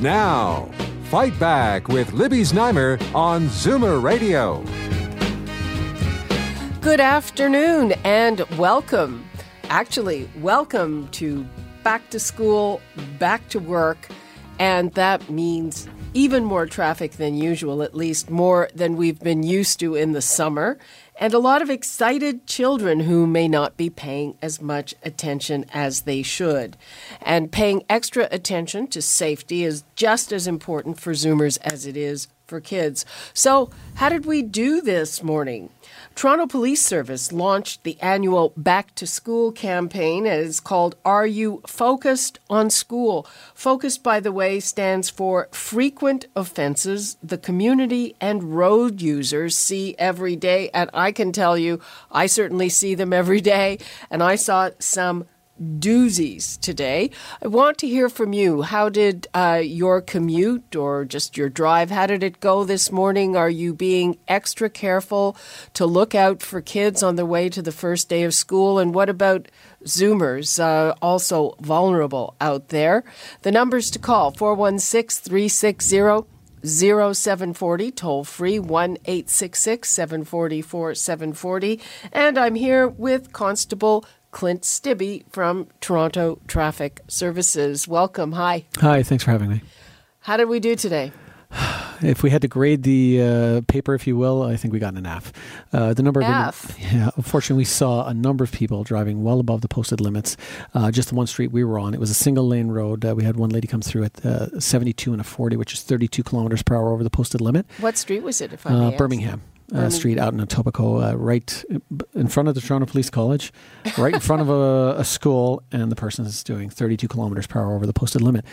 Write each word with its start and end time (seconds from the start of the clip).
Now, 0.00 0.68
Fight 1.04 1.38
Back 1.38 1.88
with 1.88 2.12
Libby 2.12 2.42
Znaimer 2.42 3.00
on 3.14 3.46
Zoomer 3.46 4.02
Radio. 4.02 4.62
Good 6.82 7.00
afternoon 7.00 7.92
and 8.04 8.40
welcome. 8.58 9.26
Actually, 9.70 10.28
welcome 10.36 11.08
to 11.12 11.46
back 11.82 12.10
to 12.10 12.20
school, 12.20 12.82
back 13.18 13.48
to 13.48 13.58
work, 13.58 14.08
and 14.58 14.92
that 14.92 15.30
means 15.30 15.88
even 16.12 16.44
more 16.44 16.66
traffic 16.66 17.12
than 17.12 17.34
usual, 17.34 17.82
at 17.82 17.94
least 17.94 18.28
more 18.28 18.68
than 18.74 18.96
we've 18.96 19.20
been 19.20 19.42
used 19.42 19.80
to 19.80 19.94
in 19.94 20.12
the 20.12 20.22
summer 20.22 20.78
and 21.18 21.32
a 21.32 21.38
lot 21.38 21.62
of 21.62 21.70
excited 21.70 22.46
children 22.46 23.00
who 23.00 23.26
may 23.26 23.48
not 23.48 23.76
be 23.76 23.88
paying 23.88 24.36
as 24.42 24.60
much 24.60 24.94
attention 25.02 25.64
as 25.72 26.02
they 26.02 26.22
should. 26.22 26.76
And 27.22 27.50
paying 27.50 27.84
extra 27.88 28.28
attention 28.30 28.86
to 28.88 29.00
safety 29.00 29.64
is 29.64 29.84
just 29.94 30.32
as 30.32 30.46
important 30.46 31.00
for 31.00 31.12
Zoomers 31.12 31.58
as 31.62 31.86
it 31.86 31.96
is 31.96 32.28
for 32.46 32.60
kids. 32.60 33.04
So, 33.32 33.70
how 33.94 34.08
did 34.08 34.26
we 34.26 34.42
do 34.42 34.80
this 34.80 35.22
morning? 35.22 35.70
Toronto 36.16 36.46
Police 36.46 36.80
Service 36.80 37.30
launched 37.30 37.84
the 37.84 38.00
annual 38.00 38.54
Back 38.56 38.94
to 38.94 39.06
School 39.06 39.52
campaign. 39.52 40.24
It's 40.24 40.60
called 40.60 40.96
Are 41.04 41.26
You 41.26 41.60
Focused 41.66 42.38
on 42.48 42.70
School? 42.70 43.26
Focused, 43.52 44.02
by 44.02 44.20
the 44.20 44.32
way, 44.32 44.58
stands 44.58 45.10
for 45.10 45.46
frequent 45.52 46.24
offenses 46.34 47.18
the 47.22 47.36
community 47.36 48.16
and 48.18 48.56
road 48.56 49.02
users 49.02 49.58
see 49.58 49.94
every 49.98 50.36
day. 50.36 50.70
And 50.72 50.88
I 50.94 51.12
can 51.12 51.32
tell 51.32 51.58
you, 51.58 51.82
I 52.10 52.28
certainly 52.28 52.70
see 52.70 52.94
them 52.94 53.12
every 53.12 53.42
day. 53.42 53.78
And 54.10 54.22
I 54.22 54.36
saw 54.36 54.70
some 54.78 55.26
doozies 55.60 56.60
today. 56.60 57.10
I 57.42 57.48
want 57.48 57.78
to 57.78 57.88
hear 57.88 58.08
from 58.08 58.32
you. 58.32 58.62
How 58.62 58.88
did 58.88 59.26
uh, 59.34 59.60
your 59.62 60.00
commute 60.00 60.76
or 60.76 61.04
just 61.04 61.36
your 61.36 61.48
drive, 61.48 61.90
how 61.90 62.06
did 62.06 62.22
it 62.22 62.40
go 62.40 62.64
this 62.64 62.92
morning? 62.92 63.36
Are 63.36 63.50
you 63.50 63.74
being 63.74 64.18
extra 64.28 64.68
careful 64.68 65.36
to 65.74 65.86
look 65.86 66.14
out 66.14 66.42
for 66.42 66.60
kids 66.60 67.02
on 67.02 67.16
their 67.16 67.26
way 67.26 67.48
to 67.48 67.62
the 67.62 67.72
first 67.72 68.08
day 68.08 68.22
of 68.22 68.34
school? 68.34 68.78
And 68.78 68.94
what 68.94 69.08
about 69.08 69.48
Zoomers, 69.84 70.58
uh, 70.58 70.94
also 71.00 71.54
vulnerable 71.60 72.34
out 72.40 72.68
there? 72.68 73.04
The 73.42 73.52
numbers 73.52 73.90
to 73.92 73.98
call 73.98 74.32
416 74.32 75.22
360 75.24 76.26
0740, 76.64 77.90
toll 77.92 78.24
free 78.24 78.58
1 78.58 78.96
866 79.04 79.88
744 79.88 80.94
740. 80.94 81.80
And 82.12 82.38
I'm 82.38 82.56
here 82.56 82.88
with 82.88 83.32
Constable 83.32 84.04
Clint 84.30 84.62
Stibbe 84.62 85.24
from 85.30 85.68
Toronto 85.80 86.38
Traffic 86.46 87.00
Services. 87.08 87.88
Welcome. 87.88 88.32
Hi. 88.32 88.64
Hi, 88.78 89.02
thanks 89.02 89.24
for 89.24 89.30
having 89.30 89.50
me. 89.50 89.62
How 90.20 90.36
did 90.36 90.48
we 90.48 90.60
do 90.60 90.74
today? 90.76 91.12
If 92.02 92.22
we 92.22 92.28
had 92.28 92.42
to 92.42 92.48
grade 92.48 92.82
the 92.82 93.22
uh, 93.22 93.60
paper, 93.68 93.94
if 93.94 94.06
you 94.06 94.18
will, 94.18 94.42
I 94.42 94.56
think 94.56 94.74
we 94.74 94.78
got 94.78 94.92
an 94.96 95.06
F. 95.06 95.32
Uh, 95.72 95.94
the 95.94 96.02
number 96.02 96.20
of 96.20 96.26
F. 96.28 96.76
yeah, 96.78 97.08
unfortunately, 97.16 97.62
we 97.62 97.64
saw 97.64 98.06
a 98.06 98.12
number 98.12 98.44
of 98.44 98.52
people 98.52 98.84
driving 98.84 99.24
well 99.24 99.40
above 99.40 99.62
the 99.62 99.68
posted 99.68 99.98
limits. 99.98 100.36
Uh, 100.74 100.90
just 100.90 101.08
the 101.08 101.14
one 101.14 101.26
street 101.26 101.52
we 101.52 101.64
were 101.64 101.78
on, 101.78 101.94
it 101.94 102.00
was 102.00 102.10
a 102.10 102.14
single 102.14 102.46
lane 102.46 102.68
road. 102.68 103.02
Uh, 103.02 103.14
we 103.14 103.24
had 103.24 103.36
one 103.36 103.48
lady 103.48 103.66
come 103.66 103.80
through 103.80 104.04
at 104.04 104.26
uh, 104.26 104.60
72 104.60 105.10
and 105.10 105.22
a 105.22 105.24
40, 105.24 105.56
which 105.56 105.72
is 105.72 105.80
32 105.84 106.22
kilometers 106.22 106.62
per 106.62 106.76
hour 106.76 106.92
over 106.92 107.02
the 107.02 107.08
posted 107.08 107.40
limit. 107.40 107.64
What 107.80 107.96
street 107.96 108.22
was 108.22 108.42
it? 108.42 108.52
If 108.52 108.66
I 108.66 108.70
Uh, 108.72 108.90
may 108.90 108.96
Birmingham. 108.98 109.40
Uh, 109.74 109.90
street 109.90 110.16
out 110.16 110.32
in 110.32 110.38
Etobicoke, 110.38 111.12
uh, 111.12 111.16
right 111.18 111.64
in 112.14 112.28
front 112.28 112.48
of 112.48 112.54
the 112.54 112.60
Toronto 112.60 112.86
Police 112.86 113.10
College, 113.10 113.52
right 113.98 114.14
in 114.14 114.20
front 114.20 114.40
of 114.40 114.48
a, 114.48 114.94
a 115.00 115.04
school, 115.04 115.60
and 115.72 115.90
the 115.90 115.96
person 115.96 116.24
is 116.24 116.44
doing 116.44 116.70
32 116.70 117.08
kilometers 117.08 117.48
per 117.48 117.58
hour 117.60 117.74
over 117.74 117.84
the 117.84 117.92
posted 117.92 118.22
limit. 118.22 118.44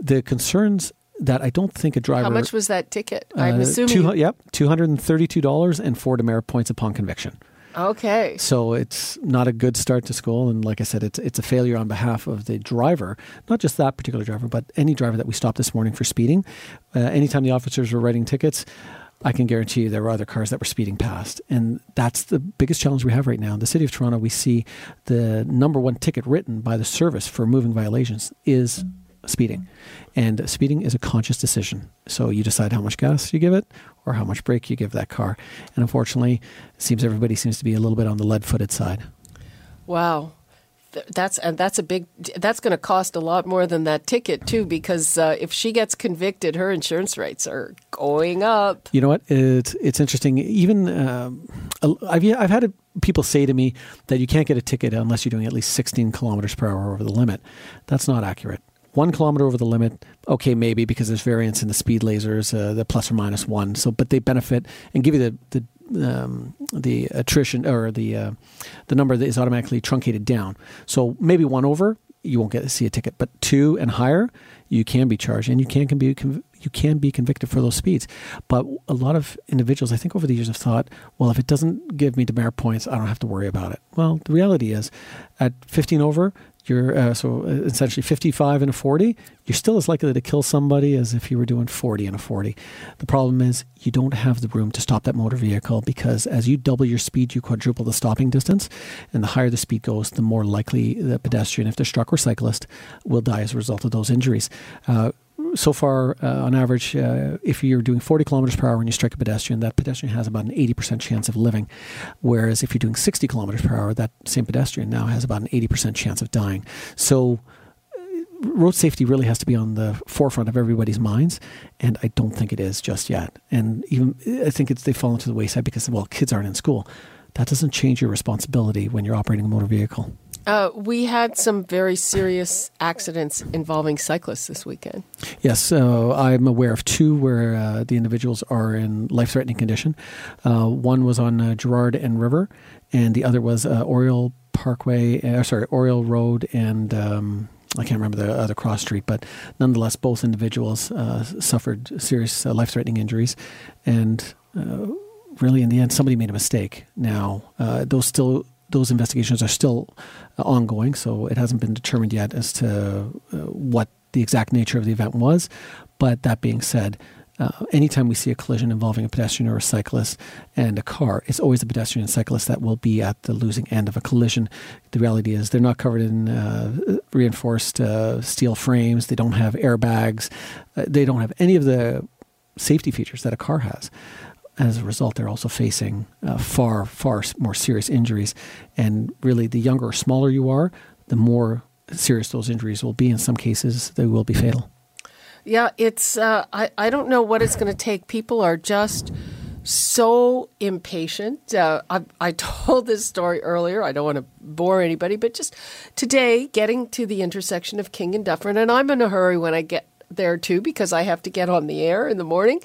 The 0.00 0.22
concerns 0.22 0.90
that 1.20 1.42
I 1.42 1.50
don't 1.50 1.72
think 1.72 1.96
a 1.96 2.00
driver. 2.00 2.24
How 2.24 2.30
much 2.30 2.52
was 2.52 2.68
that 2.68 2.90
ticket? 2.90 3.32
I'm 3.36 3.56
uh, 3.56 3.60
assuming. 3.60 3.88
Two, 3.88 4.16
yep, 4.16 4.36
two 4.52 4.68
hundred 4.68 4.88
and 4.88 5.00
thirty-two 5.00 5.40
dollars 5.40 5.80
and 5.80 5.96
four 5.98 6.16
demerit 6.16 6.46
points 6.46 6.70
upon 6.70 6.94
conviction. 6.94 7.38
okay. 7.76 8.36
So 8.38 8.72
it's 8.72 9.18
not 9.22 9.46
a 9.48 9.52
good 9.52 9.76
start 9.76 10.04
to 10.06 10.12
school, 10.12 10.48
and 10.48 10.64
like 10.64 10.80
I 10.80 10.84
said, 10.84 11.02
it's 11.02 11.18
it's 11.18 11.38
a 11.38 11.42
failure 11.42 11.76
on 11.76 11.88
behalf 11.88 12.26
of 12.26 12.46
the 12.46 12.58
driver, 12.58 13.16
not 13.48 13.60
just 13.60 13.76
that 13.76 13.96
particular 13.96 14.24
driver, 14.24 14.48
but 14.48 14.64
any 14.76 14.94
driver 14.94 15.16
that 15.16 15.26
we 15.26 15.34
stopped 15.34 15.58
this 15.58 15.74
morning 15.74 15.92
for 15.92 16.04
speeding. 16.04 16.44
Uh, 16.94 17.00
anytime 17.00 17.42
the 17.42 17.50
officers 17.50 17.92
were 17.92 18.00
writing 18.00 18.24
tickets. 18.24 18.64
I 19.24 19.32
can 19.32 19.46
guarantee 19.46 19.82
you 19.82 19.88
there 19.88 20.02
were 20.02 20.10
other 20.10 20.26
cars 20.26 20.50
that 20.50 20.60
were 20.60 20.66
speeding 20.66 20.96
past. 20.96 21.40
And 21.48 21.80
that's 21.94 22.24
the 22.24 22.38
biggest 22.38 22.80
challenge 22.80 23.04
we 23.04 23.12
have 23.12 23.26
right 23.26 23.40
now. 23.40 23.54
In 23.54 23.60
the 23.60 23.66
city 23.66 23.84
of 23.84 23.90
Toronto, 23.90 24.18
we 24.18 24.28
see 24.28 24.66
the 25.06 25.44
number 25.46 25.80
one 25.80 25.94
ticket 25.96 26.26
written 26.26 26.60
by 26.60 26.76
the 26.76 26.84
service 26.84 27.26
for 27.26 27.46
moving 27.46 27.72
violations 27.72 28.32
is 28.44 28.84
speeding. 29.26 29.66
And 30.14 30.48
speeding 30.48 30.82
is 30.82 30.94
a 30.94 30.98
conscious 30.98 31.38
decision. 31.38 31.90
So 32.06 32.28
you 32.28 32.44
decide 32.44 32.72
how 32.72 32.82
much 32.82 32.98
gas 32.98 33.32
you 33.32 33.38
give 33.38 33.54
it 33.54 33.66
or 34.04 34.12
how 34.12 34.24
much 34.24 34.44
brake 34.44 34.68
you 34.68 34.76
give 34.76 34.92
that 34.92 35.08
car. 35.08 35.38
And 35.74 35.82
unfortunately, 35.82 36.42
it 36.74 36.82
seems 36.82 37.02
everybody 37.02 37.34
seems 37.34 37.58
to 37.58 37.64
be 37.64 37.72
a 37.72 37.80
little 37.80 37.96
bit 37.96 38.06
on 38.06 38.18
the 38.18 38.26
lead 38.26 38.44
footed 38.44 38.70
side. 38.70 39.02
Wow. 39.86 40.32
Th- 40.94 41.06
That's 41.14 41.38
and 41.38 41.58
that's 41.58 41.78
a 41.78 41.82
big. 41.82 42.06
That's 42.36 42.60
going 42.60 42.70
to 42.70 42.78
cost 42.78 43.16
a 43.16 43.20
lot 43.20 43.46
more 43.46 43.66
than 43.66 43.84
that 43.84 44.06
ticket 44.06 44.46
too, 44.46 44.64
because 44.64 45.18
uh, 45.18 45.36
if 45.38 45.52
she 45.52 45.72
gets 45.72 45.94
convicted, 45.94 46.54
her 46.56 46.70
insurance 46.70 47.18
rates 47.18 47.46
are 47.46 47.74
going 47.90 48.42
up. 48.42 48.88
You 48.92 49.00
know 49.00 49.08
what? 49.08 49.22
It's 49.28 49.74
it's 49.82 50.00
interesting. 50.00 50.38
Even 50.38 50.88
um, 50.88 51.48
I've 52.08 52.24
I've 52.24 52.50
had 52.50 52.72
people 53.02 53.22
say 53.24 53.44
to 53.44 53.52
me 53.52 53.74
that 54.06 54.18
you 54.18 54.26
can't 54.26 54.46
get 54.46 54.56
a 54.56 54.62
ticket 54.62 54.94
unless 54.94 55.24
you're 55.24 55.30
doing 55.30 55.46
at 55.46 55.52
least 55.52 55.72
16 55.72 56.12
kilometers 56.12 56.54
per 56.54 56.68
hour 56.68 56.94
over 56.94 57.02
the 57.02 57.12
limit. 57.12 57.40
That's 57.86 58.06
not 58.06 58.22
accurate. 58.22 58.62
One 58.92 59.10
kilometer 59.10 59.44
over 59.44 59.56
the 59.56 59.66
limit, 59.66 60.04
okay, 60.28 60.54
maybe 60.54 60.84
because 60.84 61.08
there's 61.08 61.22
variance 61.22 61.62
in 61.62 61.66
the 61.66 61.74
speed 61.74 62.02
lasers, 62.02 62.54
uh, 62.56 62.74
the 62.74 62.84
plus 62.84 63.10
or 63.10 63.14
minus 63.14 63.48
one. 63.48 63.74
So, 63.74 63.90
but 63.90 64.10
they 64.10 64.20
benefit 64.20 64.66
and 64.94 65.02
give 65.02 65.14
you 65.14 65.20
the 65.20 65.38
the 65.50 65.64
um, 65.94 66.54
the 66.72 67.06
attrition 67.10 67.66
or 67.66 67.90
the 67.90 68.16
uh, 68.16 68.30
the 68.86 68.94
number 68.94 69.16
that 69.16 69.26
is 69.26 69.38
automatically 69.38 69.80
truncated 69.80 70.24
down. 70.24 70.56
So 70.86 71.16
maybe 71.20 71.44
one 71.44 71.64
over, 71.64 71.96
you 72.22 72.40
won't 72.40 72.52
get 72.52 72.62
to 72.62 72.68
see 72.68 72.86
a 72.86 72.90
ticket, 72.90 73.14
but 73.18 73.28
two 73.40 73.78
and 73.78 73.92
higher, 73.92 74.30
you 74.68 74.84
can 74.84 75.08
be 75.08 75.16
charged 75.16 75.48
and 75.48 75.60
you 75.60 75.66
can, 75.66 75.86
can 75.86 75.98
be 75.98 76.14
you 76.64 76.70
can 76.70 76.98
be 76.98 77.12
convicted 77.12 77.50
for 77.50 77.60
those 77.60 77.76
speeds. 77.76 78.08
But 78.48 78.66
a 78.88 78.94
lot 78.94 79.16
of 79.16 79.38
individuals, 79.48 79.92
I 79.92 79.96
think, 79.96 80.16
over 80.16 80.26
the 80.26 80.34
years 80.34 80.46
have 80.46 80.56
thought, 80.56 80.88
well, 81.18 81.30
if 81.30 81.38
it 81.38 81.46
doesn't 81.46 81.96
give 81.96 82.16
me 82.16 82.24
demerit 82.24 82.56
points, 82.56 82.88
I 82.88 82.96
don't 82.96 83.06
have 83.06 83.18
to 83.20 83.26
worry 83.26 83.46
about 83.46 83.72
it. 83.72 83.80
Well, 83.96 84.20
the 84.24 84.32
reality 84.32 84.72
is, 84.72 84.90
at 85.38 85.52
15 85.66 86.00
over, 86.00 86.32
you're 86.66 86.96
uh, 86.96 87.14
so 87.14 87.42
essentially 87.44 88.02
55 88.02 88.62
and 88.62 88.70
a 88.70 88.72
40 88.72 89.16
you're 89.44 89.54
still 89.54 89.76
as 89.76 89.88
likely 89.88 90.12
to 90.12 90.20
kill 90.20 90.42
somebody 90.42 90.96
as 90.96 91.12
if 91.12 91.30
you 91.30 91.38
were 91.38 91.44
doing 91.44 91.66
40 91.66 92.06
and 92.06 92.16
a 92.16 92.18
40 92.18 92.56
the 92.98 93.06
problem 93.06 93.40
is 93.40 93.64
you 93.80 93.92
don't 93.92 94.14
have 94.14 94.40
the 94.40 94.48
room 94.48 94.70
to 94.72 94.80
stop 94.80 95.04
that 95.04 95.14
motor 95.14 95.36
vehicle 95.36 95.82
because 95.82 96.26
as 96.26 96.48
you 96.48 96.56
double 96.56 96.84
your 96.84 96.98
speed 96.98 97.34
you 97.34 97.40
quadruple 97.40 97.84
the 97.84 97.92
stopping 97.92 98.30
distance. 98.30 98.68
And 99.12 99.22
the 99.22 99.28
higher 99.28 99.50
the 99.50 99.56
speed 99.56 99.82
goes 99.82 100.10
the 100.10 100.22
more 100.22 100.44
likely 100.44 100.94
the 100.94 101.18
pedestrian 101.18 101.68
if 101.68 101.76
they're 101.76 101.86
struck 101.86 102.12
or 102.12 102.16
cyclist 102.16 102.66
will 103.04 103.20
die 103.20 103.42
as 103.42 103.54
a 103.54 103.56
result 103.56 103.84
of 103.84 103.90
those 103.90 104.10
injuries. 104.10 104.50
Uh, 104.86 105.12
so 105.54 105.72
far, 105.72 106.16
uh, 106.22 106.44
on 106.44 106.54
average, 106.54 106.96
uh, 106.96 107.38
if 107.42 107.62
you're 107.62 107.82
doing 107.82 108.00
40 108.00 108.24
kilometers 108.24 108.56
per 108.56 108.68
hour 108.68 108.76
and 108.76 108.86
you 108.86 108.92
strike 108.92 109.14
a 109.14 109.16
pedestrian, 109.16 109.60
that 109.60 109.76
pedestrian 109.76 110.14
has 110.14 110.26
about 110.26 110.44
an 110.44 110.50
80% 110.50 111.00
chance 111.00 111.28
of 111.28 111.36
living. 111.36 111.68
Whereas 112.20 112.62
if 112.62 112.74
you're 112.74 112.78
doing 112.78 112.96
60 112.96 113.26
kilometers 113.28 113.62
per 113.62 113.76
hour, 113.76 113.94
that 113.94 114.10
same 114.26 114.46
pedestrian 114.46 114.90
now 114.90 115.06
has 115.06 115.24
about 115.24 115.42
an 115.42 115.48
80% 115.48 115.94
chance 115.94 116.22
of 116.22 116.30
dying. 116.30 116.64
So, 116.96 117.40
uh, 117.96 118.48
road 118.48 118.74
safety 118.74 119.04
really 119.04 119.26
has 119.26 119.38
to 119.38 119.46
be 119.46 119.54
on 119.54 119.74
the 119.74 120.00
forefront 120.06 120.48
of 120.48 120.56
everybody's 120.56 120.98
minds, 120.98 121.40
and 121.80 121.98
I 122.02 122.08
don't 122.08 122.34
think 122.34 122.52
it 122.52 122.60
is 122.60 122.80
just 122.80 123.08
yet. 123.08 123.38
And 123.50 123.84
even 123.88 124.16
I 124.46 124.50
think 124.50 124.70
it's 124.70 124.82
they 124.82 124.92
fall 124.92 125.12
into 125.12 125.28
the 125.28 125.34
wayside 125.34 125.64
because 125.64 125.88
well, 125.88 126.06
kids 126.06 126.32
aren't 126.32 126.46
in 126.46 126.54
school. 126.54 126.86
That 127.34 127.48
doesn't 127.48 127.70
change 127.70 128.00
your 128.00 128.10
responsibility 128.10 128.88
when 128.88 129.04
you're 129.04 129.16
operating 129.16 129.44
a 129.44 129.48
motor 129.48 129.66
vehicle. 129.66 130.16
Uh, 130.46 130.70
we 130.74 131.06
had 131.06 131.36
some 131.38 131.64
very 131.64 131.96
serious 131.96 132.70
accidents 132.80 133.40
involving 133.52 133.96
cyclists 133.96 134.46
this 134.46 134.66
weekend. 134.66 135.02
Yes, 135.40 135.60
so 135.60 136.12
I'm 136.12 136.46
aware 136.46 136.72
of 136.72 136.84
two 136.84 137.16
where 137.16 137.54
uh, 137.54 137.84
the 137.84 137.96
individuals 137.96 138.42
are 138.50 138.74
in 138.74 139.08
life-threatening 139.08 139.56
condition. 139.56 139.96
Uh, 140.44 140.66
one 140.66 141.04
was 141.04 141.18
on 141.18 141.40
uh, 141.40 141.54
Gerrard 141.54 141.94
and 141.94 142.20
River, 142.20 142.48
and 142.92 143.14
the 143.14 143.24
other 143.24 143.40
was 143.40 143.64
uh, 143.64 143.82
Oriole 143.82 144.32
Parkway, 144.52 145.20
uh, 145.22 145.42
sorry, 145.42 145.64
Oriole 145.66 146.04
Road 146.04 146.46
and 146.52 146.92
um, 146.92 147.48
I 147.76 147.82
can't 147.82 147.98
remember 147.98 148.18
the 148.18 148.32
other 148.32 148.54
cross 148.54 148.82
street, 148.82 149.04
but 149.04 149.26
nonetheless, 149.58 149.96
both 149.96 150.22
individuals 150.22 150.92
suffered 151.40 152.00
serious 152.00 152.44
life 152.44 152.70
threatening 152.70 152.98
injuries. 152.98 153.34
And 153.84 154.32
really, 155.40 155.62
in 155.62 155.68
the 155.70 155.80
end, 155.80 155.92
somebody 155.92 156.14
made 156.14 156.30
a 156.30 156.32
mistake. 156.32 156.84
Now, 156.94 157.42
uh, 157.58 157.84
those 157.84 158.06
still 158.06 158.46
those 158.74 158.90
investigations 158.90 159.42
are 159.42 159.48
still 159.48 159.88
ongoing, 160.36 160.94
so 160.94 161.26
it 161.26 161.38
hasn't 161.38 161.60
been 161.60 161.72
determined 161.72 162.12
yet 162.12 162.34
as 162.34 162.52
to 162.54 163.04
what 163.30 163.88
the 164.12 164.20
exact 164.20 164.52
nature 164.52 164.78
of 164.78 164.84
the 164.84 164.92
event 164.92 165.14
was. 165.14 165.48
But 165.98 166.22
that 166.24 166.40
being 166.40 166.60
said, 166.60 166.98
uh, 167.38 167.50
anytime 167.72 168.08
we 168.08 168.14
see 168.14 168.30
a 168.30 168.34
collision 168.34 168.70
involving 168.70 169.04
a 169.04 169.08
pedestrian 169.08 169.50
or 169.50 169.56
a 169.56 169.62
cyclist 169.62 170.20
and 170.56 170.78
a 170.78 170.82
car, 170.82 171.22
it's 171.26 171.40
always 171.40 171.60
the 171.60 171.66
pedestrian 171.66 172.04
and 172.04 172.10
cyclist 172.10 172.46
that 172.46 172.62
will 172.62 172.76
be 172.76 173.02
at 173.02 173.20
the 173.24 173.32
losing 173.32 173.66
end 173.68 173.88
of 173.88 173.96
a 173.96 174.00
collision. 174.00 174.48
The 174.92 175.00
reality 175.00 175.34
is 175.34 175.50
they're 175.50 175.60
not 175.60 175.78
covered 175.78 176.02
in 176.02 176.28
uh, 176.28 176.98
reinforced 177.12 177.80
uh, 177.80 178.20
steel 178.22 178.54
frames, 178.54 179.08
they 179.08 179.16
don't 179.16 179.32
have 179.32 179.54
airbags, 179.54 180.30
uh, 180.76 180.84
they 180.86 181.04
don't 181.04 181.20
have 181.20 181.32
any 181.38 181.56
of 181.56 181.64
the 181.64 182.06
safety 182.56 182.92
features 182.92 183.22
that 183.24 183.32
a 183.32 183.36
car 183.36 183.58
has. 183.58 183.90
As 184.58 184.78
a 184.78 184.84
result, 184.84 185.16
they're 185.16 185.28
also 185.28 185.48
facing 185.48 186.06
uh, 186.24 186.38
far, 186.38 186.84
far 186.86 187.22
more 187.38 187.54
serious 187.54 187.88
injuries. 187.88 188.34
And 188.76 189.12
really, 189.22 189.46
the 189.48 189.58
younger 189.58 189.86
or 189.86 189.92
smaller 189.92 190.30
you 190.30 190.48
are, 190.48 190.70
the 191.08 191.16
more 191.16 191.62
serious 191.92 192.28
those 192.28 192.48
injuries 192.48 192.84
will 192.84 192.92
be. 192.92 193.10
In 193.10 193.18
some 193.18 193.36
cases, 193.36 193.90
they 193.90 194.06
will 194.06 194.24
be 194.24 194.34
fatal. 194.34 194.70
Yeah, 195.44 195.70
it's, 195.76 196.16
uh, 196.16 196.46
I, 196.52 196.70
I 196.78 196.88
don't 196.88 197.08
know 197.08 197.20
what 197.20 197.42
it's 197.42 197.56
going 197.56 197.70
to 197.70 197.76
take. 197.76 198.06
People 198.06 198.40
are 198.40 198.56
just 198.56 199.12
so 199.64 200.50
impatient. 200.60 201.54
Uh, 201.54 201.82
I, 201.90 202.02
I 202.20 202.32
told 202.36 202.86
this 202.86 203.04
story 203.04 203.42
earlier. 203.42 203.82
I 203.82 203.92
don't 203.92 204.04
want 204.04 204.16
to 204.16 204.24
bore 204.40 204.80
anybody, 204.80 205.16
but 205.16 205.34
just 205.34 205.56
today, 205.96 206.46
getting 206.48 206.88
to 206.90 207.06
the 207.06 207.22
intersection 207.22 207.80
of 207.80 207.92
King 207.92 208.14
and 208.14 208.24
Dufferin, 208.24 208.56
and 208.56 208.70
I'm 208.70 208.90
in 208.90 209.02
a 209.02 209.08
hurry 209.08 209.36
when 209.36 209.54
I 209.54 209.62
get 209.62 209.88
there 210.10 210.36
too 210.36 210.60
because 210.60 210.92
I 210.92 211.02
have 211.02 211.22
to 211.22 211.30
get 211.30 211.48
on 211.48 211.66
the 211.66 211.82
air 211.82 212.06
in 212.08 212.18
the 212.18 212.24
morning. 212.24 212.60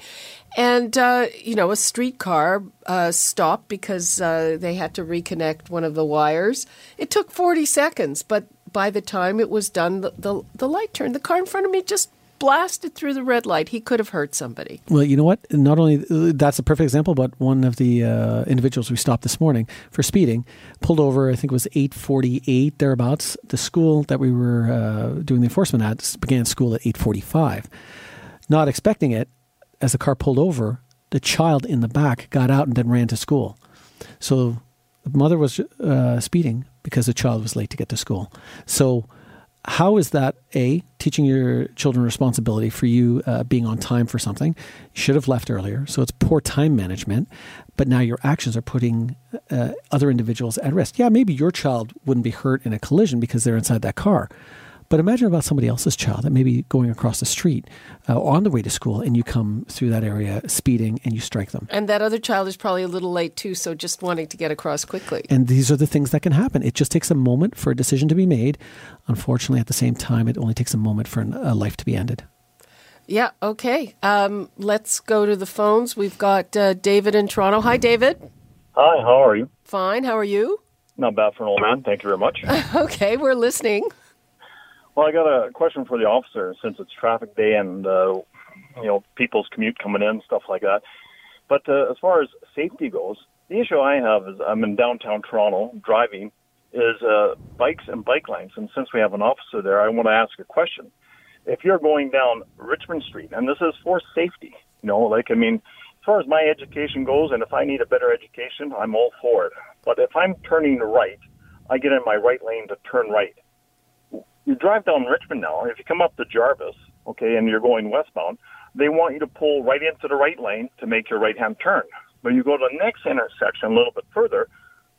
And, 0.56 0.96
uh, 0.98 1.26
you 1.42 1.54
know, 1.54 1.70
a 1.70 1.76
streetcar 1.76 2.62
uh, 2.86 3.12
stopped 3.12 3.68
because 3.68 4.20
uh, 4.20 4.56
they 4.58 4.74
had 4.74 4.94
to 4.94 5.04
reconnect 5.04 5.70
one 5.70 5.84
of 5.84 5.94
the 5.94 6.04
wires. 6.04 6.66
It 6.98 7.10
took 7.10 7.30
40 7.30 7.64
seconds, 7.66 8.22
but 8.22 8.46
by 8.72 8.90
the 8.90 9.00
time 9.00 9.40
it 9.40 9.50
was 9.50 9.68
done, 9.68 10.00
the, 10.00 10.12
the, 10.18 10.42
the 10.54 10.68
light 10.68 10.92
turned. 10.92 11.14
The 11.14 11.20
car 11.20 11.38
in 11.38 11.46
front 11.46 11.66
of 11.66 11.72
me 11.72 11.82
just 11.82 12.10
blasted 12.40 12.94
through 12.94 13.14
the 13.14 13.22
red 13.22 13.46
light. 13.46 13.68
He 13.68 13.80
could 13.80 14.00
have 14.00 14.08
hurt 14.08 14.34
somebody. 14.34 14.80
Well, 14.88 15.04
you 15.04 15.16
know 15.16 15.24
what? 15.24 15.40
Not 15.52 15.78
only 15.78 15.98
that's 16.32 16.58
a 16.58 16.64
perfect 16.64 16.84
example, 16.84 17.14
but 17.14 17.38
one 17.38 17.62
of 17.62 17.76
the 17.76 18.02
uh, 18.02 18.42
individuals 18.44 18.90
we 18.90 18.96
stopped 18.96 19.22
this 19.22 19.40
morning 19.40 19.68
for 19.92 20.02
speeding 20.02 20.44
pulled 20.80 20.98
over. 20.98 21.30
I 21.30 21.36
think 21.36 21.52
it 21.52 21.54
was 21.54 21.68
eight 21.74 21.94
forty-eight 21.94 22.78
thereabouts. 22.78 23.36
The 23.44 23.56
school 23.56 24.02
that 24.04 24.18
we 24.18 24.32
were 24.32 24.72
uh, 24.72 25.20
doing 25.22 25.42
the 25.42 25.46
enforcement 25.46 25.84
at 25.84 26.16
began 26.20 26.44
school 26.44 26.74
at 26.74 26.84
eight 26.84 26.96
forty-five. 26.96 27.68
Not 28.48 28.66
expecting 28.66 29.12
it, 29.12 29.28
as 29.80 29.92
the 29.92 29.98
car 29.98 30.14
pulled 30.14 30.38
over, 30.38 30.80
the 31.10 31.20
child 31.20 31.64
in 31.66 31.80
the 31.80 31.88
back 31.88 32.28
got 32.30 32.50
out 32.50 32.66
and 32.66 32.76
then 32.76 32.88
ran 32.88 33.08
to 33.08 33.16
school. 33.16 33.58
So 34.18 34.58
the 35.04 35.16
mother 35.16 35.38
was 35.38 35.60
uh, 35.60 36.20
speeding 36.20 36.64
because 36.82 37.06
the 37.06 37.14
child 37.14 37.42
was 37.42 37.56
late 37.56 37.70
to 37.70 37.76
get 37.76 37.88
to 37.88 37.96
school. 37.96 38.32
So 38.66 39.06
how 39.66 39.98
is 39.98 40.10
that 40.10 40.36
a 40.54 40.82
teaching 40.98 41.24
your 41.24 41.66
children 41.68 42.04
responsibility 42.04 42.70
for 42.70 42.86
you 42.86 43.22
uh, 43.26 43.44
being 43.44 43.66
on 43.66 43.76
time 43.76 44.06
for 44.06 44.18
something 44.18 44.54
you 44.94 45.00
should 45.00 45.14
have 45.14 45.28
left 45.28 45.50
earlier 45.50 45.84
so 45.86 46.00
it's 46.00 46.12
poor 46.12 46.40
time 46.40 46.74
management 46.74 47.28
but 47.76 47.86
now 47.86 48.00
your 48.00 48.18
actions 48.22 48.56
are 48.56 48.62
putting 48.62 49.16
uh, 49.50 49.72
other 49.90 50.10
individuals 50.10 50.56
at 50.58 50.72
risk 50.72 50.98
yeah 50.98 51.08
maybe 51.08 51.34
your 51.34 51.50
child 51.50 51.92
wouldn't 52.06 52.24
be 52.24 52.30
hurt 52.30 52.64
in 52.64 52.72
a 52.72 52.78
collision 52.78 53.20
because 53.20 53.44
they're 53.44 53.56
inside 53.56 53.82
that 53.82 53.96
car 53.96 54.28
but 54.90 55.00
imagine 55.00 55.28
about 55.28 55.44
somebody 55.44 55.68
else's 55.68 55.96
child 55.96 56.24
that 56.24 56.30
may 56.30 56.42
be 56.42 56.62
going 56.68 56.90
across 56.90 57.20
the 57.20 57.26
street 57.26 57.68
uh, 58.08 58.20
on 58.20 58.42
the 58.42 58.50
way 58.50 58.60
to 58.60 58.68
school, 58.68 59.00
and 59.00 59.16
you 59.16 59.22
come 59.22 59.64
through 59.68 59.88
that 59.88 60.04
area 60.04 60.42
speeding 60.48 61.00
and 61.04 61.14
you 61.14 61.20
strike 61.20 61.52
them. 61.52 61.68
And 61.70 61.88
that 61.88 62.02
other 62.02 62.18
child 62.18 62.48
is 62.48 62.56
probably 62.56 62.82
a 62.82 62.88
little 62.88 63.12
late 63.12 63.36
too, 63.36 63.54
so 63.54 63.72
just 63.72 64.02
wanting 64.02 64.26
to 64.26 64.36
get 64.36 64.50
across 64.50 64.84
quickly. 64.84 65.24
And 65.30 65.46
these 65.46 65.70
are 65.70 65.76
the 65.76 65.86
things 65.86 66.10
that 66.10 66.20
can 66.20 66.32
happen. 66.32 66.62
It 66.64 66.74
just 66.74 66.90
takes 66.90 67.10
a 67.10 67.14
moment 67.14 67.56
for 67.56 67.70
a 67.70 67.76
decision 67.76 68.08
to 68.08 68.16
be 68.16 68.26
made. 68.26 68.58
Unfortunately, 69.06 69.60
at 69.60 69.68
the 69.68 69.72
same 69.72 69.94
time, 69.94 70.26
it 70.26 70.36
only 70.36 70.54
takes 70.54 70.74
a 70.74 70.78
moment 70.78 71.06
for 71.06 71.20
a 71.20 71.54
life 71.54 71.76
to 71.78 71.84
be 71.84 71.94
ended. 71.94 72.24
Yeah, 73.06 73.30
okay. 73.42 73.94
Um, 74.02 74.50
let's 74.56 74.98
go 74.98 75.24
to 75.24 75.36
the 75.36 75.46
phones. 75.46 75.96
We've 75.96 76.18
got 76.18 76.56
uh, 76.56 76.74
David 76.74 77.14
in 77.14 77.28
Toronto. 77.28 77.60
Hi, 77.60 77.76
David. 77.76 78.20
Hi, 78.72 79.02
how 79.02 79.24
are 79.24 79.36
you? 79.36 79.50
Fine. 79.64 80.02
How 80.02 80.18
are 80.18 80.24
you? 80.24 80.60
Not 80.96 81.14
bad 81.14 81.34
for 81.34 81.44
an 81.44 81.48
old 81.48 81.60
man. 81.60 81.82
Thank 81.82 82.02
you 82.02 82.08
very 82.08 82.18
much. 82.18 82.42
okay, 82.74 83.16
we're 83.16 83.34
listening. 83.34 83.88
Well, 84.94 85.06
I 85.06 85.12
got 85.12 85.26
a 85.26 85.50
question 85.52 85.84
for 85.84 85.98
the 85.98 86.04
officer 86.04 86.54
since 86.62 86.76
it's 86.78 86.90
traffic 86.98 87.36
day 87.36 87.54
and 87.54 87.86
uh, 87.86 88.20
you 88.76 88.86
know 88.86 89.04
people's 89.14 89.48
commute 89.52 89.78
coming 89.78 90.02
in 90.02 90.20
stuff 90.26 90.42
like 90.48 90.62
that. 90.62 90.82
But 91.48 91.68
uh, 91.68 91.90
as 91.90 91.96
far 92.00 92.22
as 92.22 92.28
safety 92.54 92.88
goes, 92.88 93.16
the 93.48 93.60
issue 93.60 93.78
I 93.78 93.96
have 93.96 94.28
is 94.28 94.40
I'm 94.46 94.64
in 94.64 94.76
downtown 94.76 95.22
Toronto 95.22 95.72
driving 95.84 96.32
is 96.72 97.02
uh, 97.02 97.34
bikes 97.56 97.84
and 97.88 98.04
bike 98.04 98.28
lanes, 98.28 98.52
and 98.56 98.68
since 98.74 98.88
we 98.94 99.00
have 99.00 99.14
an 99.14 99.22
officer 99.22 99.62
there, 99.62 99.80
I 99.80 99.88
want 99.88 100.06
to 100.06 100.12
ask 100.12 100.38
a 100.38 100.44
question. 100.44 100.90
If 101.46 101.64
you're 101.64 101.78
going 101.78 102.10
down 102.10 102.42
Richmond 102.56 103.02
Street, 103.08 103.30
and 103.32 103.48
this 103.48 103.56
is 103.60 103.74
for 103.82 104.00
safety, 104.14 104.54
you 104.82 104.86
know, 104.86 105.00
like 105.00 105.30
I 105.30 105.34
mean, 105.34 105.54
as 105.54 106.04
far 106.04 106.20
as 106.20 106.26
my 106.26 106.42
education 106.42 107.04
goes, 107.04 107.30
and 107.32 107.42
if 107.42 107.52
I 107.52 107.64
need 107.64 107.80
a 107.80 107.86
better 107.86 108.12
education, 108.12 108.72
I'm 108.76 108.94
all 108.94 109.12
for 109.22 109.46
it. 109.46 109.52
But 109.84 109.98
if 109.98 110.14
I'm 110.14 110.34
turning 110.48 110.78
right, 110.78 111.18
I 111.70 111.78
get 111.78 111.92
in 111.92 112.00
my 112.04 112.16
right 112.16 112.44
lane 112.44 112.68
to 112.68 112.76
turn 112.90 113.08
right 113.08 113.34
you 114.44 114.54
drive 114.54 114.84
down 114.84 115.04
Richmond 115.04 115.40
now, 115.40 115.64
if 115.64 115.78
you 115.78 115.84
come 115.84 116.00
up 116.00 116.16
to 116.16 116.24
Jarvis, 116.24 116.74
okay, 117.06 117.36
and 117.36 117.48
you're 117.48 117.60
going 117.60 117.90
westbound, 117.90 118.38
they 118.74 118.88
want 118.88 119.14
you 119.14 119.20
to 119.20 119.26
pull 119.26 119.62
right 119.62 119.82
into 119.82 120.08
the 120.08 120.14
right 120.14 120.38
lane 120.40 120.68
to 120.78 120.86
make 120.86 121.10
your 121.10 121.18
right 121.18 121.38
hand 121.38 121.56
turn. 121.62 121.82
But 122.22 122.34
you 122.34 122.44
go 122.44 122.56
to 122.56 122.68
the 122.70 122.78
next 122.78 123.06
intersection 123.06 123.72
a 123.72 123.74
little 123.74 123.92
bit 123.94 124.04
further, 124.14 124.48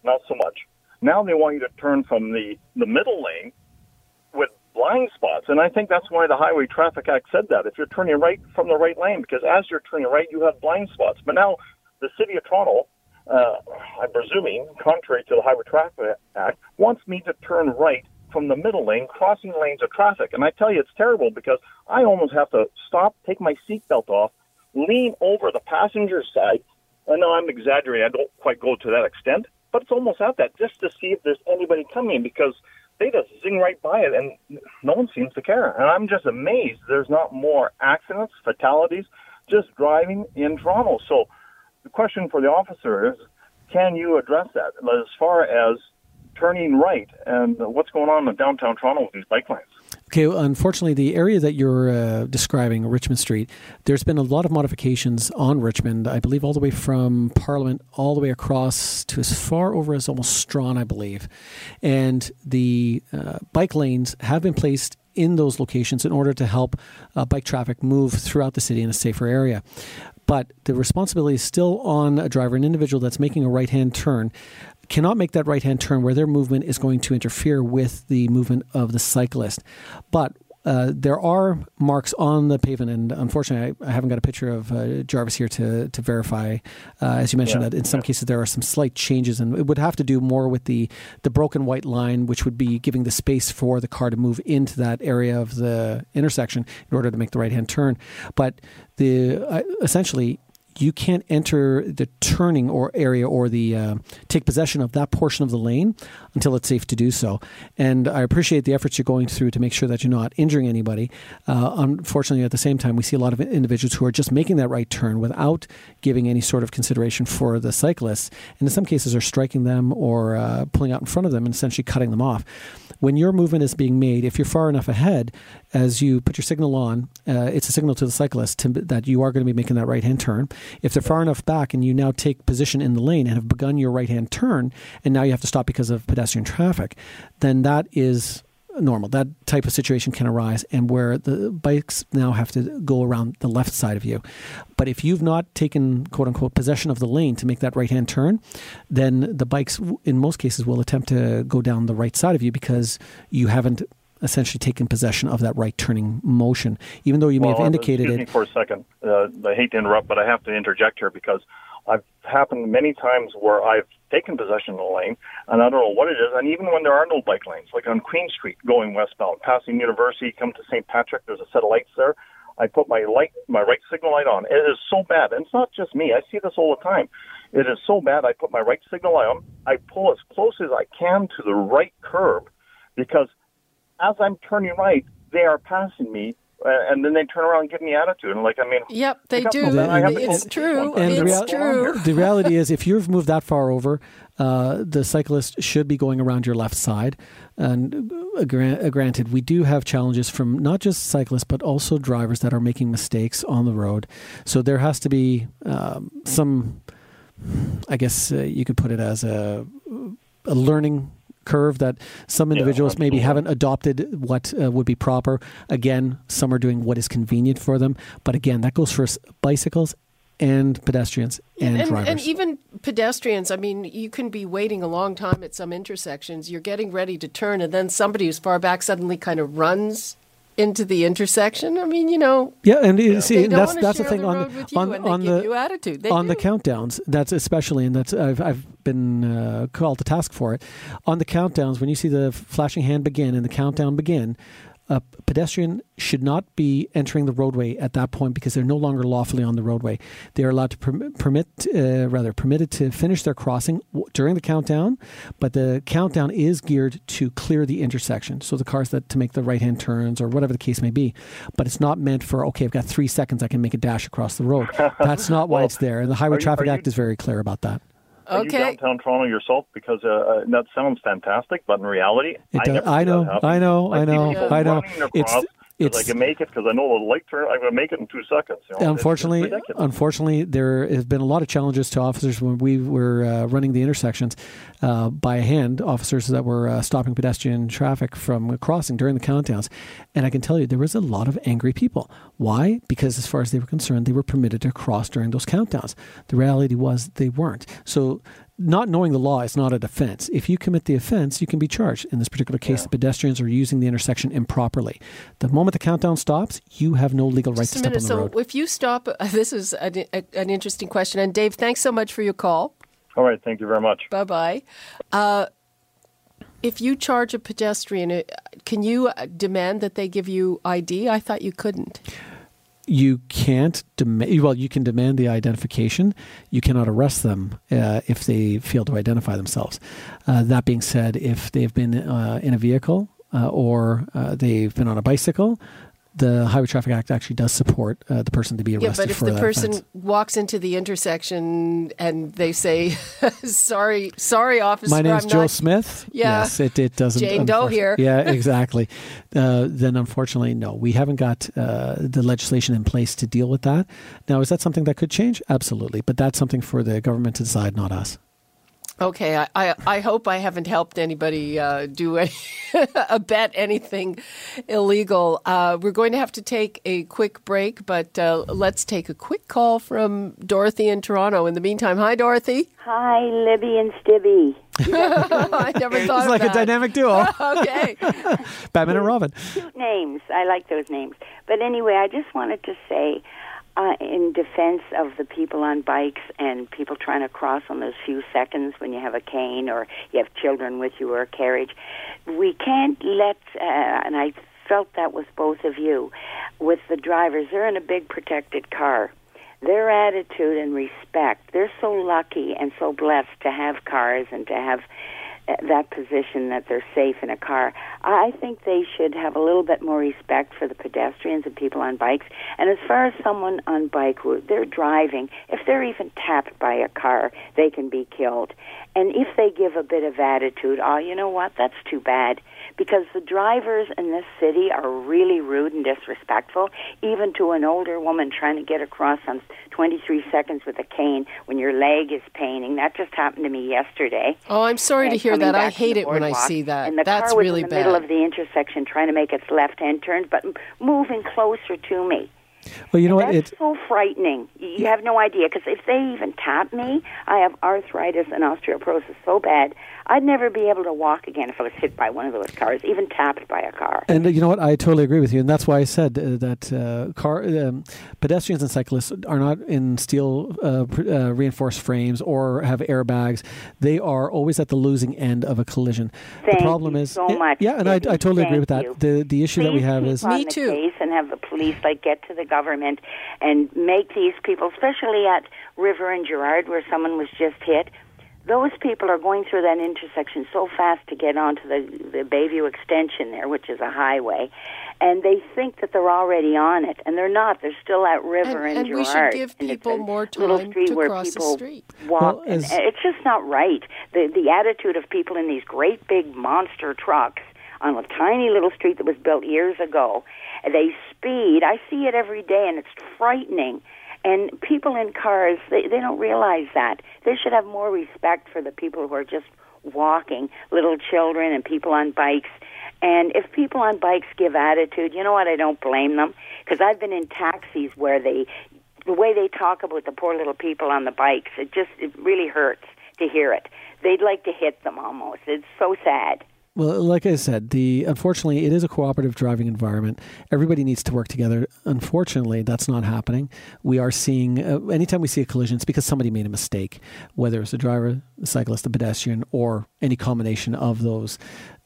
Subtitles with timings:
[0.03, 0.57] not so much.
[1.01, 3.51] Now they want you to turn from the, the middle lane
[4.33, 5.45] with blind spots.
[5.47, 7.65] And I think that's why the Highway Traffic Act said that.
[7.65, 10.59] If you're turning right from the right lane, because as you're turning right, you have
[10.61, 11.19] blind spots.
[11.25, 11.57] But now
[12.01, 12.87] the City of Toronto,
[13.31, 13.55] uh,
[14.01, 18.55] I'm presuming, contrary to the Highway Traffic Act, wants me to turn right from the
[18.55, 20.31] middle lane, crossing lanes of traffic.
[20.33, 24.09] And I tell you, it's terrible because I almost have to stop, take my seatbelt
[24.09, 24.31] off,
[24.73, 26.63] lean over the passenger side.
[27.11, 28.05] I know I'm exaggerating.
[28.05, 31.07] I don't quite go to that extent, but it's almost at that just to see
[31.07, 32.53] if there's anybody coming because
[32.99, 35.71] they just zing right by it and no one seems to care.
[35.71, 39.05] And I'm just amazed there's not more accidents, fatalities,
[39.49, 40.99] just driving in Toronto.
[41.09, 41.25] So
[41.83, 43.17] the question for the officer is,
[43.73, 45.77] can you address that as far as
[46.35, 49.61] turning right and what's going on in downtown Toronto with these bike lanes.
[50.07, 53.49] Okay, unfortunately, the area that you're uh, describing, Richmond Street,
[53.85, 56.05] there's been a lot of modifications on Richmond.
[56.05, 59.93] I believe all the way from Parliament all the way across to as far over
[59.93, 61.29] as almost Strachan, I believe.
[61.81, 66.77] And the uh, bike lanes have been placed in those locations in order to help
[67.15, 69.63] uh, bike traffic move throughout the city in a safer area
[70.31, 73.93] but the responsibility is still on a driver, an individual that's making a right hand
[73.93, 74.31] turn
[74.91, 78.27] cannot make that right hand turn where their movement is going to interfere with the
[78.27, 79.63] movement of the cyclist.
[80.11, 80.33] But
[80.63, 84.49] uh, there are marks on the pavement, and unfortunately, I, I haven't got a picture
[84.49, 86.57] of uh, Jarvis here to to verify.
[87.01, 87.69] Uh, as you mentioned, yeah.
[87.69, 88.05] that in some yeah.
[88.05, 90.87] cases there are some slight changes, and it would have to do more with the
[91.23, 94.39] the broken white line, which would be giving the space for the car to move
[94.45, 97.97] into that area of the intersection in order to make the right hand turn.
[98.35, 98.61] But
[98.97, 100.39] the uh, essentially
[100.79, 103.95] you can't enter the turning or area or the uh,
[104.27, 105.95] take possession of that portion of the lane
[106.33, 107.39] until it's safe to do so.
[107.77, 110.67] And I appreciate the efforts you're going through to make sure that you're not injuring
[110.67, 111.11] anybody.
[111.47, 114.31] Uh, unfortunately, at the same time, we see a lot of individuals who are just
[114.31, 115.67] making that right turn without
[116.01, 119.93] giving any sort of consideration for the cyclists, and in some cases are striking them
[119.93, 122.45] or uh, pulling out in front of them and essentially cutting them off.
[122.99, 125.33] When your movement is being made, if you're far enough ahead,
[125.73, 129.07] as you put your signal on, uh, it's a signal to the cyclist to, that
[129.07, 130.49] you are going to be making that right hand turn.
[130.81, 133.47] If they're far enough back and you now take position in the lane and have
[133.47, 136.95] begun your right hand turn, and now you have to stop because of pedestrian traffic,
[137.39, 138.43] then that is
[138.79, 139.09] normal.
[139.09, 143.35] That type of situation can arise, and where the bikes now have to go around
[143.39, 144.21] the left side of you.
[144.77, 147.89] But if you've not taken quote unquote possession of the lane to make that right
[147.89, 148.39] hand turn,
[148.89, 152.41] then the bikes, in most cases, will attempt to go down the right side of
[152.41, 152.97] you because
[153.29, 153.81] you haven't
[154.21, 158.03] essentially taken possession of that right turning motion, even though you may well, have indicated
[158.03, 158.19] excuse it.
[158.19, 158.85] me for a second.
[159.05, 161.41] Uh, I hate to interrupt, but I have to interject here because
[161.87, 165.93] I've happened many times where I've taken possession of the lane, and I don't know
[165.93, 166.31] what it is.
[166.33, 169.79] And even when there are no bike lanes, like on Queen Street going westbound, passing
[169.79, 170.85] University, come to St.
[170.87, 172.15] Patrick, there's a set of lights there.
[172.57, 174.45] I put my light, my right signal light on.
[174.45, 176.13] It is so bad, and it's not just me.
[176.13, 177.09] I see this all the time.
[177.53, 178.25] It is so bad.
[178.25, 179.43] I put my right signal light on.
[179.65, 182.49] I pull as close as I can to the right curb,
[182.95, 183.29] because
[184.01, 187.71] as I'm turning right, they are passing me uh, and then they turn around and
[187.71, 188.31] give me attitude.
[188.31, 189.63] And like, I mean, yep, they do.
[189.65, 190.93] it's true.
[190.93, 191.99] And it's the, real- true.
[192.03, 193.99] the reality is, if you've moved that far over,
[194.37, 197.17] uh, the cyclist should be going around your left side.
[197.57, 201.97] And uh, gra- uh, granted, we do have challenges from not just cyclists, but also
[201.97, 204.05] drivers that are making mistakes on the road.
[204.45, 206.81] So there has to be um, some,
[207.89, 209.65] I guess uh, you could put it as a,
[210.45, 211.11] a learning
[211.45, 215.39] curve that some individuals yeah, maybe haven't adopted what uh, would be proper.
[215.69, 217.95] Again, some are doing what is convenient for them.
[218.23, 219.05] But again, that goes for
[219.41, 219.95] bicycles
[220.39, 222.09] and pedestrians and, and, drivers.
[222.09, 223.51] and even pedestrians.
[223.51, 226.49] I mean, you can be waiting a long time at some intersections.
[226.49, 230.17] You're getting ready to turn, and then somebody who's far back suddenly kind of runs
[230.57, 231.77] into the intersection.
[231.77, 232.53] I mean, you know.
[232.63, 236.03] Yeah, and you see, that's that's the thing the on the on, on the attitude.
[236.03, 236.41] They on the do.
[236.41, 236.99] countdowns.
[237.07, 240.63] That's especially, and that's I've I've been uh, called to task for it.
[241.05, 244.37] On the countdowns, when you see the flashing hand begin and the countdown begin.
[244.93, 249.03] A pedestrian should not be entering the roadway at that point because they're no longer
[249.03, 249.97] lawfully on the roadway.
[250.33, 254.35] They are allowed to permit, permit uh, rather permitted to finish their crossing w- during
[254.35, 254.97] the countdown,
[255.39, 258.41] but the countdown is geared to clear the intersection.
[258.41, 260.91] So the cars that to make the right hand turns or whatever the case may
[260.91, 261.13] be,
[261.55, 262.65] but it's not meant for okay.
[262.65, 263.41] I've got three seconds.
[263.41, 264.67] I can make a dash across the road.
[264.99, 266.01] That's not why Well, it's there.
[266.01, 267.81] And the Highway you- Traffic you- Act is very clear about that.
[268.31, 269.65] Are you downtown Toronto yourself?
[269.73, 273.05] Because uh, uh, that sounds fantastic, but in reality, It I, does- never I see
[273.05, 273.39] that know.
[273.43, 274.77] I know, I know, I know.
[275.13, 275.45] It's- across 'cause
[275.85, 277.45] it's- I can make it because I know the light turn.
[277.49, 278.59] I'm going to make it in two seconds.
[278.69, 278.77] You know?
[278.77, 282.77] It's- it's unfortunately, unfortunately, there have been a lot of challenges to officers when we
[282.77, 284.35] were uh, running the intersections
[284.81, 285.81] uh, by hand.
[285.81, 289.69] Officers that were uh, stopping pedestrian traffic from crossing during the countdowns,
[290.15, 292.09] and I can tell you there was a lot of angry people.
[292.37, 292.79] Why?
[292.87, 295.95] Because as far as they were concerned, they were permitted to cross during those countdowns.
[296.27, 297.65] The reality was they weren't.
[297.85, 298.21] So.
[298.63, 300.29] Not knowing the law is not a defense.
[300.31, 302.05] If you commit the offense, you can be charged.
[302.11, 304.99] In this particular case, the pedestrians are using the intersection improperly.
[305.39, 308.03] The moment the countdown stops, you have no legal right Just to a step minute.
[308.03, 308.39] on the So road.
[308.45, 311.19] if you stop, this is an, a, an interesting question.
[311.19, 312.75] And Dave, thanks so much for your call.
[313.17, 314.03] All right, thank you very much.
[314.09, 314.61] Bye bye.
[315.11, 315.47] Uh,
[316.61, 318.21] if you charge a pedestrian, uh,
[318.65, 321.09] can you uh, demand that they give you ID?
[321.09, 321.99] I thought you couldn't.
[322.87, 326.13] You can't demand well you can demand the identification.
[326.49, 329.79] You cannot arrest them uh, if they fail to identify themselves.
[330.27, 334.73] Uh, that being said if they've been uh, in a vehicle uh, or uh, they've
[334.73, 335.59] been on a bicycle
[336.13, 339.11] the highway traffic act actually does support uh, the person to be arrested Yeah, but
[339.11, 339.85] if the person offense.
[339.93, 342.89] walks into the intersection and they say,
[343.43, 346.09] "Sorry, sorry, officer, my name's Joe not Smith.
[346.11, 346.41] Yeah.
[346.41, 347.21] Yes, it, it doesn't.
[347.21, 347.95] Jane Doe here.
[347.97, 348.89] Yeah, exactly.
[349.35, 353.61] uh, then unfortunately, no, we haven't got uh, the legislation in place to deal with
[353.61, 353.87] that.
[354.27, 355.41] Now, is that something that could change?
[355.49, 358.17] Absolutely, but that's something for the government to decide, not us.
[358.99, 362.31] Okay, I, I, I hope I haven't helped anybody uh, do any,
[363.25, 364.19] bet anything
[364.67, 365.41] illegal.
[365.45, 369.13] Uh, we're going to have to take a quick break, but uh, let's take a
[369.15, 371.45] quick call from Dorothy in Toronto.
[371.47, 372.69] In the meantime, hi, Dorothy.
[372.83, 374.55] Hi, Libby and Stibby.
[374.79, 377.95] I never thought It's of like a dynamic duo, Okay.
[378.73, 379.31] Batman and Robin.
[379.53, 380.21] Cute names.
[380.33, 381.15] I like those names.
[381.47, 383.21] But anyway, I just wanted to say,
[383.77, 387.93] uh, in defense of the people on bikes and people trying to cross on those
[388.05, 391.27] few seconds when you have a cane or you have children with you or a
[391.27, 391.71] carriage,
[392.25, 394.33] we can't let, uh, and I
[394.67, 396.11] felt that with both of you,
[396.59, 399.11] with the drivers, they're in a big protected car.
[399.61, 401.51] their attitude and respect.
[401.53, 404.79] They're so lucky and so blessed to have cars and to have
[405.47, 407.73] that position that they're safe in a car.
[408.03, 411.81] I think they should have a little bit more respect for the pedestrians and people
[411.81, 412.25] on bikes.
[412.57, 416.73] And as far as someone on bike who they're driving, if they're even tapped by
[416.73, 418.53] a car, they can be killed.
[418.95, 421.53] And if they give a bit of attitude, oh, you know what?
[421.57, 422.41] That's too bad
[422.81, 426.67] because the drivers in this city are really rude and disrespectful,
[427.03, 431.27] even to an older woman trying to get across on 23 seconds with a cane
[431.45, 432.77] when your leg is paining.
[432.77, 434.35] That just happened to me yesterday.
[434.49, 435.53] Oh, I'm sorry And to hear that.
[435.53, 436.87] I hate it when I see that.
[436.87, 437.85] And the That's car was really in the bad.
[437.85, 440.43] middle of the intersection trying to make its left-hand turns, but
[440.79, 442.31] moving closer to me.
[442.91, 443.33] Well, you know what?
[443.33, 444.47] It's so frightening.
[444.59, 448.43] You you have no idea because if they even tap me, I have arthritis and
[448.43, 449.75] osteoporosis so bad,
[450.07, 452.49] I'd never be able to walk again if I was hit by one of those
[452.51, 454.03] cars, even tapped by a car.
[454.07, 454.59] And uh, you know what?
[454.59, 457.83] I totally agree with you, and that's why I said uh, that uh, car um,
[458.19, 463.43] pedestrians and cyclists are not in steel uh, pr- uh, reinforced frames or have airbags.
[463.79, 466.11] They are always at the losing end of a collision.
[466.45, 468.17] Thank the problem you is, so yeah, much, yeah, and I, I Debbie.
[468.17, 468.85] totally agree with that.
[468.85, 470.69] Thank The the issue that we have keep is on Me the too.
[470.69, 472.99] case and have the police like get to the government
[473.39, 475.43] and make these people, especially at
[475.77, 477.87] River and Gerrard, where someone was just hit.
[478.47, 481.79] Those people are going through that intersection so fast to get onto the
[482.11, 484.49] the Bayview extension there, which is a highway,
[484.99, 487.61] and they think that they're already on it, and they're not.
[487.61, 490.71] They're still at River And- and, and we should give people a more little time
[490.71, 491.85] street to where cross the street.
[492.07, 492.21] walk.
[492.21, 493.83] Well, and as- it's just not right.
[494.13, 497.43] The the attitude of people in these great big monster trucks
[497.81, 500.23] on a tiny little street that was built years ago.
[500.63, 501.61] They speed.
[501.63, 502.87] I see it every day, and it's
[503.17, 503.81] frightening.
[504.23, 507.01] And people in cars, they, they don't realize that.
[507.25, 509.47] They should have more respect for the people who are just
[509.83, 512.49] walking, little children and people on bikes.
[513.01, 515.47] And if people on bikes give attitude, you know what?
[515.47, 518.45] I don't blame them because I've been in taxis where they,
[519.07, 522.15] the way they talk about the poor little people on the bikes, it just it
[522.19, 522.85] really hurts
[523.17, 523.67] to hear it.
[524.03, 525.41] They'd like to hit them almost.
[525.47, 526.43] It's so sad.
[526.73, 530.21] Well, like I said, the unfortunately it is a cooperative driving environment.
[530.53, 531.67] Everybody needs to work together.
[531.83, 533.49] Unfortunately, that's not happening.
[533.83, 537.01] We are seeing uh, anytime we see a collision, it's because somebody made a mistake,
[537.35, 541.37] whether it's a driver, a cyclist, a pedestrian, or any combination of those.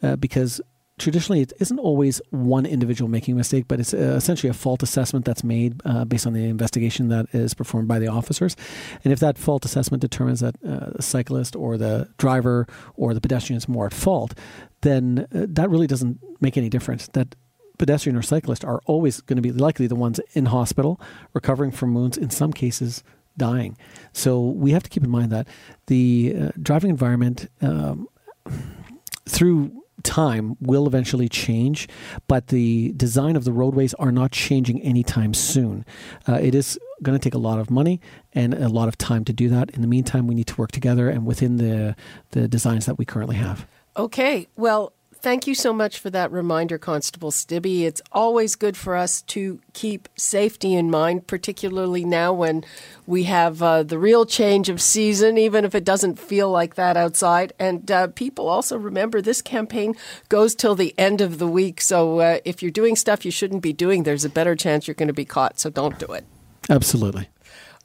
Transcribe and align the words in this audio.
Uh, 0.04 0.18
because 0.18 0.62
traditionally, 0.98 1.42
it 1.42 1.54
isn't 1.60 1.80
always 1.80 2.22
one 2.30 2.66
individual 2.66 3.10
making 3.10 3.34
a 3.34 3.38
mistake, 3.38 3.66
but 3.68 3.80
it's 3.80 3.94
uh, 3.94 4.16
essentially 4.16 4.50
a 4.50 4.54
fault 4.54 4.82
assessment 4.82 5.26
that's 5.26 5.44
made 5.44 5.82
uh, 5.86 6.06
based 6.06 6.26
on 6.26 6.34
the 6.34 6.46
investigation 6.46 7.10
that 7.10 7.28
is 7.34 7.54
performed 7.54 7.88
by 7.88 8.00
the 8.00 8.08
officers. 8.08 8.56
And 9.04 9.12
if 9.12 9.20
that 9.20 9.38
fault 9.38 9.66
assessment 9.66 10.02
determines 10.02 10.40
that 10.40 10.56
uh, 10.66 10.92
the 10.96 11.02
cyclist 11.02 11.56
or 11.56 11.78
the 11.78 12.10
driver 12.18 12.66
or 12.96 13.14
the 13.14 13.22
pedestrian 13.22 13.58
is 13.58 13.68
more 13.68 13.86
at 13.88 13.94
fault, 13.94 14.34
then 14.82 15.28
uh, 15.34 15.46
that 15.50 15.70
really 15.70 15.88
doesn't 15.88 16.20
make 16.40 16.58
any 16.58 16.70
difference. 16.70 17.08
That 17.10 17.36
pedestrian 17.78 18.16
or 18.16 18.22
cyclist 18.22 18.64
are 18.64 18.82
always 18.86 19.20
going 19.22 19.36
to 19.36 19.42
be 19.42 19.52
likely 19.52 19.88
the 19.88 19.96
ones 19.96 20.20
in 20.34 20.46
hospital, 20.46 21.00
recovering 21.34 21.72
from 21.72 21.94
wounds, 21.94 22.18
in 22.18 22.30
some 22.30 22.54
cases 22.54 23.04
dying. 23.38 23.78
So 24.14 24.40
we 24.40 24.72
have 24.72 24.84
to 24.84 24.90
keep 24.90 25.04
in 25.04 25.10
mind 25.10 25.32
that 25.34 25.48
the 25.88 26.36
uh, 26.40 26.52
driving 26.62 26.90
environment 26.90 27.50
um, 27.62 28.08
through 29.28 29.84
time 30.06 30.56
will 30.62 30.88
eventually 30.88 31.28
change, 31.28 31.90
but 32.28 32.48
the 32.48 32.94
design 32.96 33.36
of 33.36 33.44
the 33.44 33.52
roadways 33.52 33.94
are 33.96 34.12
not 34.12 34.32
changing 34.32 34.82
anytime 34.82 35.34
soon. 35.34 35.86
Uh, 36.28 36.36
it 36.42 36.56
is 36.56 36.80
going 37.04 37.18
to 37.18 37.24
take 37.24 37.34
a 37.34 37.40
lot 37.40 37.60
of 37.60 37.70
money 37.70 38.00
and 38.34 38.54
a 38.54 38.70
lot 38.70 38.88
of 38.88 38.98
time 38.98 39.26
to 39.26 39.34
do 39.34 39.50
that. 39.50 39.70
In 39.72 39.82
the 39.82 39.88
meantime, 39.88 40.28
we 40.28 40.36
need 40.36 40.48
to 40.48 40.56
work 40.56 40.72
together 40.72 41.10
and 41.10 41.26
within 41.26 41.58
the 41.58 41.96
the 42.32 42.48
designs 42.48 42.86
that 42.86 42.98
we 42.98 43.06
currently 43.06 43.36
have. 43.36 43.68
Okay. 43.98 44.48
Well, 44.56 44.94
thank 45.26 45.48
you 45.48 45.56
so 45.56 45.74
much 45.74 45.98
for 45.98 46.12
that 46.12 46.32
reminder, 46.32 46.78
Constable 46.78 47.32
Stibbe. 47.32 47.82
It's 47.82 48.00
always 48.12 48.56
good 48.56 48.78
for 48.78 48.96
us 48.96 49.24
to 49.24 49.60
keep 49.74 50.08
safety 50.16 50.76
in 50.76 50.92
mind, 50.92 51.26
particularly 51.26 52.06
now 52.06 52.32
when 52.32 52.64
we 53.08 53.24
have 53.24 53.60
uh, 53.60 53.82
the 53.82 53.98
real 53.98 54.28
change 54.28 54.70
of 54.70 54.80
season, 54.80 55.40
even 55.40 55.66
if 55.66 55.74
it 55.74 55.84
doesn't 55.84 56.20
feel 56.20 56.52
like 56.52 56.76
that 56.76 56.96
outside. 56.96 57.54
And 57.58 57.90
uh, 57.90 58.10
people 58.10 58.48
also 58.48 58.78
remember 58.78 59.20
this 59.20 59.42
campaign 59.42 59.96
goes 60.30 60.54
till 60.54 60.76
the 60.76 60.94
end 60.96 61.22
of 61.22 61.40
the 61.40 61.48
week. 61.48 61.82
So 61.82 62.20
uh, 62.20 62.38
if 62.46 62.62
you're 62.62 62.70
doing 62.70 62.96
stuff 62.96 63.26
you 63.26 63.32
shouldn't 63.32 63.64
be 63.64 63.74
doing, 63.74 64.04
there's 64.04 64.26
a 64.26 64.30
better 64.30 64.56
chance 64.56 64.88
you're 64.88 64.94
going 64.94 65.08
to 65.08 65.14
be 65.14 65.26
caught. 65.26 65.60
So 65.60 65.72
don't 65.72 65.98
do 65.98 66.06
it. 66.06 66.24
Absolutely. 66.70 67.30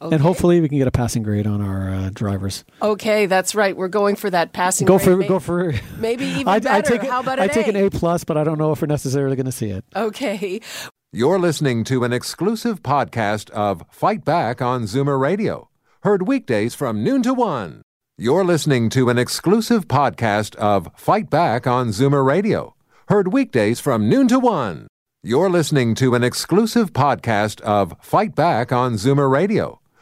And 0.00 0.20
hopefully 0.20 0.60
we 0.60 0.68
can 0.68 0.78
get 0.78 0.86
a 0.88 0.90
passing 0.90 1.22
grade 1.22 1.46
on 1.46 1.60
our 1.60 1.90
uh, 1.90 2.10
drivers. 2.12 2.64
Okay, 2.80 3.26
that's 3.26 3.54
right. 3.54 3.76
We're 3.76 3.88
going 3.88 4.16
for 4.16 4.30
that 4.30 4.52
passing. 4.52 4.86
Grade. 4.86 4.98
Go 5.00 5.04
grade. 5.04 5.14
for 5.14 5.16
May- 5.18 5.28
go 5.28 5.38
for. 5.38 5.74
maybe 5.98 6.24
even 6.40 6.48
I, 6.48 6.58
better. 6.58 6.94
I 6.94 6.98
take, 6.98 7.08
How 7.08 7.20
about 7.20 7.38
I 7.38 7.44
an 7.44 7.50
take 7.50 7.66
an 7.68 7.76
A? 7.76 7.86
A 7.86 7.90
plus, 7.90 8.24
but 8.24 8.36
I 8.36 8.44
don't 8.44 8.58
know 8.58 8.72
if 8.72 8.80
we're 8.80 8.86
necessarily 8.86 9.36
going 9.36 9.46
to 9.46 9.52
see 9.52 9.70
it. 9.70 9.84
Okay. 9.94 10.60
You're 11.12 11.38
listening 11.38 11.84
to 11.84 12.04
an 12.04 12.12
exclusive 12.12 12.82
podcast 12.82 13.50
of 13.50 13.82
Fight 13.90 14.24
Back 14.24 14.62
on 14.62 14.84
Zoomer 14.84 15.18
Radio, 15.20 15.68
heard 16.02 16.26
weekdays 16.26 16.74
from 16.74 17.02
noon 17.04 17.22
to 17.24 17.34
one. 17.34 17.82
You're 18.16 18.44
listening 18.44 18.90
to 18.90 19.08
an 19.10 19.18
exclusive 19.18 19.88
podcast 19.88 20.54
of 20.56 20.88
Fight 20.94 21.28
Back 21.28 21.66
on 21.66 21.88
Zoomer 21.88 22.24
Radio, 22.24 22.74
heard 23.08 23.32
weekdays 23.32 23.80
from 23.80 24.08
noon 24.08 24.28
to 24.28 24.38
one. 24.38 24.86
You're 25.22 25.50
listening 25.50 25.94
to 25.96 26.14
an 26.14 26.22
exclusive 26.22 26.92
podcast 26.92 27.60
of 27.62 27.94
Fight 28.00 28.34
Back 28.34 28.72
on 28.72 28.94
Zoomer 28.94 29.30
Radio, 29.30 29.80